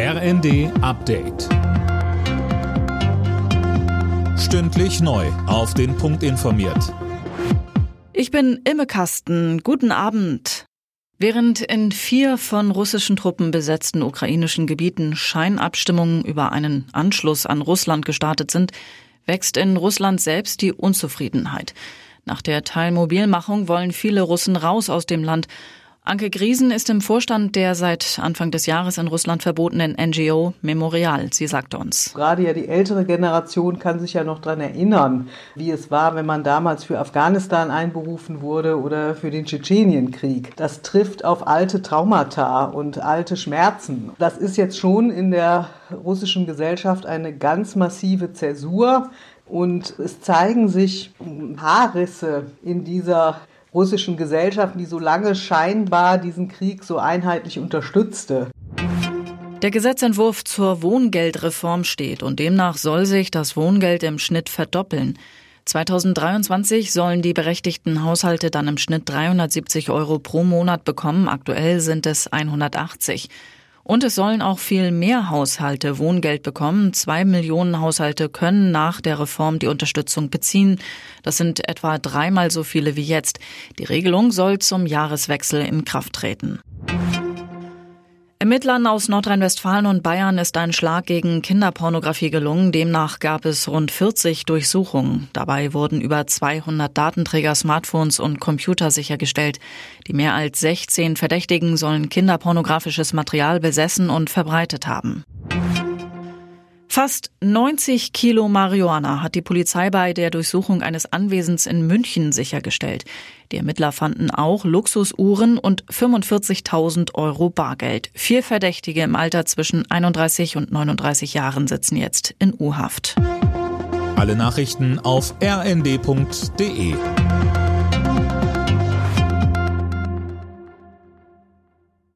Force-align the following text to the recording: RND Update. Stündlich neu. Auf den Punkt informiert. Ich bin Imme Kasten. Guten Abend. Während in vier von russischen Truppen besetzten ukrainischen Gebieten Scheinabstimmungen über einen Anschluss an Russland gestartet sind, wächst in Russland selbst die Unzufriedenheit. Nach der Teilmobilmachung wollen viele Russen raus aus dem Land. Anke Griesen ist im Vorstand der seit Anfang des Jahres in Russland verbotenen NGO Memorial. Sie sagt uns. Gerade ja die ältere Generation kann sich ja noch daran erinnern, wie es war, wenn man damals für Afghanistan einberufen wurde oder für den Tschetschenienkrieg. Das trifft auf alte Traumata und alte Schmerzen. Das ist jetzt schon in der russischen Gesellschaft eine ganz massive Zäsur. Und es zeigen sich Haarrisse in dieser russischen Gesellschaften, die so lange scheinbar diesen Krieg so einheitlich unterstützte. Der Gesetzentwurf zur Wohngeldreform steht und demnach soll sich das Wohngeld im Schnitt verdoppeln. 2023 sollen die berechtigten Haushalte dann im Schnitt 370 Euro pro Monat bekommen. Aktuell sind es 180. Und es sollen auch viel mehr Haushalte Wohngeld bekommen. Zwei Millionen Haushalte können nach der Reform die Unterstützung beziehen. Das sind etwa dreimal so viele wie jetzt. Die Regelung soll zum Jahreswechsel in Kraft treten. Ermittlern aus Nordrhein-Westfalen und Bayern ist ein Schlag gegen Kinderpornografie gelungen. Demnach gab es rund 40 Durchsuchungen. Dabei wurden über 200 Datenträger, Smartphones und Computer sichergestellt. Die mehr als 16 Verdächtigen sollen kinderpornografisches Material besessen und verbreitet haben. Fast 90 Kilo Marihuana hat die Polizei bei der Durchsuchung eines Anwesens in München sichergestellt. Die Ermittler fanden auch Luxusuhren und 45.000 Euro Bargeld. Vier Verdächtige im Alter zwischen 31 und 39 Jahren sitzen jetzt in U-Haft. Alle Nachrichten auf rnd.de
RND 0.00 0.70
Update. 0.80 1.48
Stündlich 4.38 5.00
neu. 5.00 5.26
Auf 5.48 5.74
den 5.74 5.96
Punkt 5.96 6.22
informiert. 6.22 6.94
Ich 8.12 8.30
bin 8.30 8.60
Imme 8.62 8.86
Kasten. 8.86 9.64
Guten 9.64 9.90
Abend. 9.90 10.66
Während 11.18 11.62
in 11.62 11.90
vier 11.90 12.38
von 12.38 12.70
russischen 12.70 13.16
Truppen 13.16 13.50
besetzten 13.50 14.02
ukrainischen 14.02 14.68
Gebieten 14.68 15.16
Scheinabstimmungen 15.16 16.24
über 16.24 16.52
einen 16.52 16.86
Anschluss 16.92 17.44
an 17.44 17.60
Russland 17.60 18.06
gestartet 18.06 18.52
sind, 18.52 18.70
wächst 19.26 19.56
in 19.56 19.76
Russland 19.76 20.20
selbst 20.20 20.62
die 20.62 20.72
Unzufriedenheit. 20.72 21.74
Nach 22.24 22.40
der 22.40 22.62
Teilmobilmachung 22.62 23.66
wollen 23.66 23.90
viele 23.90 24.22
Russen 24.22 24.54
raus 24.54 24.90
aus 24.90 25.06
dem 25.06 25.24
Land. 25.24 25.48
Anke 26.08 26.30
Griesen 26.30 26.70
ist 26.70 26.88
im 26.88 27.02
Vorstand 27.02 27.54
der 27.54 27.74
seit 27.74 28.18
Anfang 28.18 28.50
des 28.50 28.64
Jahres 28.64 28.96
in 28.96 29.08
Russland 29.08 29.42
verbotenen 29.42 29.94
NGO 29.94 30.54
Memorial. 30.62 31.30
Sie 31.34 31.46
sagt 31.46 31.74
uns. 31.74 32.14
Gerade 32.14 32.44
ja 32.44 32.54
die 32.54 32.66
ältere 32.66 33.04
Generation 33.04 33.78
kann 33.78 34.00
sich 34.00 34.14
ja 34.14 34.24
noch 34.24 34.38
daran 34.38 34.62
erinnern, 34.62 35.28
wie 35.54 35.70
es 35.70 35.90
war, 35.90 36.14
wenn 36.14 36.24
man 36.24 36.44
damals 36.44 36.84
für 36.84 36.98
Afghanistan 36.98 37.70
einberufen 37.70 38.40
wurde 38.40 38.80
oder 38.80 39.14
für 39.16 39.30
den 39.30 39.44
Tschetschenienkrieg. 39.44 40.56
Das 40.56 40.80
trifft 40.80 41.26
auf 41.26 41.46
alte 41.46 41.82
Traumata 41.82 42.64
und 42.64 43.00
alte 43.02 43.36
Schmerzen. 43.36 44.12
Das 44.18 44.38
ist 44.38 44.56
jetzt 44.56 44.78
schon 44.78 45.10
in 45.10 45.30
der 45.30 45.68
russischen 45.92 46.46
Gesellschaft 46.46 47.04
eine 47.04 47.36
ganz 47.36 47.76
massive 47.76 48.32
Zäsur. 48.32 49.10
Und 49.44 49.98
es 49.98 50.22
zeigen 50.22 50.68
sich 50.68 51.10
Haarrisse 51.58 52.46
in 52.62 52.84
dieser 52.84 53.40
russischen 53.72 54.16
Gesellschaften, 54.16 54.78
die 54.78 54.86
so 54.86 54.98
lange 54.98 55.34
scheinbar 55.34 56.18
diesen 56.18 56.48
Krieg 56.48 56.84
so 56.84 56.98
einheitlich 56.98 57.58
unterstützte. 57.58 58.48
Der 59.62 59.70
Gesetzentwurf 59.70 60.44
zur 60.44 60.82
Wohngeldreform 60.82 61.84
steht 61.84 62.22
und 62.22 62.38
demnach 62.38 62.76
soll 62.76 63.06
sich 63.06 63.30
das 63.30 63.56
Wohngeld 63.56 64.04
im 64.04 64.18
Schnitt 64.18 64.48
verdoppeln. 64.48 65.18
2023 65.64 66.92
sollen 66.92 67.22
die 67.22 67.34
berechtigten 67.34 68.02
Haushalte 68.02 68.50
dann 68.50 68.68
im 68.68 68.78
Schnitt 68.78 69.08
370 69.08 69.90
Euro 69.90 70.18
pro 70.18 70.44
Monat 70.44 70.84
bekommen. 70.84 71.28
Aktuell 71.28 71.80
sind 71.80 72.06
es 72.06 72.26
180. 72.26 73.28
Und 73.88 74.04
es 74.04 74.14
sollen 74.14 74.42
auch 74.42 74.58
viel 74.58 74.90
mehr 74.90 75.30
Haushalte 75.30 75.96
Wohngeld 75.96 76.42
bekommen. 76.42 76.92
Zwei 76.92 77.24
Millionen 77.24 77.80
Haushalte 77.80 78.28
können 78.28 78.70
nach 78.70 79.00
der 79.00 79.18
Reform 79.18 79.58
die 79.58 79.66
Unterstützung 79.66 80.28
beziehen. 80.28 80.78
Das 81.22 81.38
sind 81.38 81.66
etwa 81.66 81.96
dreimal 81.96 82.50
so 82.50 82.64
viele 82.64 82.96
wie 82.96 83.02
jetzt. 83.02 83.38
Die 83.78 83.84
Regelung 83.84 84.30
soll 84.30 84.58
zum 84.58 84.84
Jahreswechsel 84.84 85.62
in 85.62 85.86
Kraft 85.86 86.12
treten. 86.12 86.60
Ermittlern 88.48 88.86
aus 88.86 89.08
Nordrhein-Westfalen 89.10 89.84
und 89.84 90.02
Bayern 90.02 90.38
ist 90.38 90.56
ein 90.56 90.72
Schlag 90.72 91.04
gegen 91.04 91.42
Kinderpornografie 91.42 92.30
gelungen. 92.30 92.72
Demnach 92.72 93.18
gab 93.18 93.44
es 93.44 93.68
rund 93.68 93.90
40 93.90 94.46
Durchsuchungen. 94.46 95.28
Dabei 95.34 95.74
wurden 95.74 96.00
über 96.00 96.26
200 96.26 96.96
Datenträger, 96.96 97.54
Smartphones 97.54 98.18
und 98.18 98.40
Computer 98.40 98.90
sichergestellt. 98.90 99.58
Die 100.06 100.14
mehr 100.14 100.32
als 100.32 100.60
16 100.60 101.16
Verdächtigen 101.16 101.76
sollen 101.76 102.08
kinderpornografisches 102.08 103.12
Material 103.12 103.60
besessen 103.60 104.08
und 104.08 104.30
verbreitet 104.30 104.86
haben. 104.86 105.24
Fast 106.98 107.30
90 107.40 108.12
Kilo 108.12 108.48
Marihuana 108.48 109.22
hat 109.22 109.36
die 109.36 109.40
Polizei 109.40 109.88
bei 109.88 110.12
der 110.12 110.30
Durchsuchung 110.30 110.82
eines 110.82 111.12
Anwesens 111.12 111.66
in 111.66 111.86
München 111.86 112.32
sichergestellt. 112.32 113.04
Die 113.52 113.58
Ermittler 113.58 113.92
fanden 113.92 114.32
auch 114.32 114.64
Luxusuhren 114.64 115.58
und 115.58 115.84
45.000 115.84 117.14
Euro 117.14 117.50
Bargeld. 117.50 118.10
Vier 118.14 118.42
Verdächtige 118.42 119.02
im 119.02 119.14
Alter 119.14 119.44
zwischen 119.44 119.88
31 119.88 120.56
und 120.56 120.72
39 120.72 121.34
Jahren 121.34 121.68
sitzen 121.68 121.94
jetzt 121.94 122.34
in 122.40 122.52
U-Haft. 122.58 123.14
Alle 124.16 124.34
Nachrichten 124.34 124.98
auf 124.98 125.36
rnd.de 125.40 126.96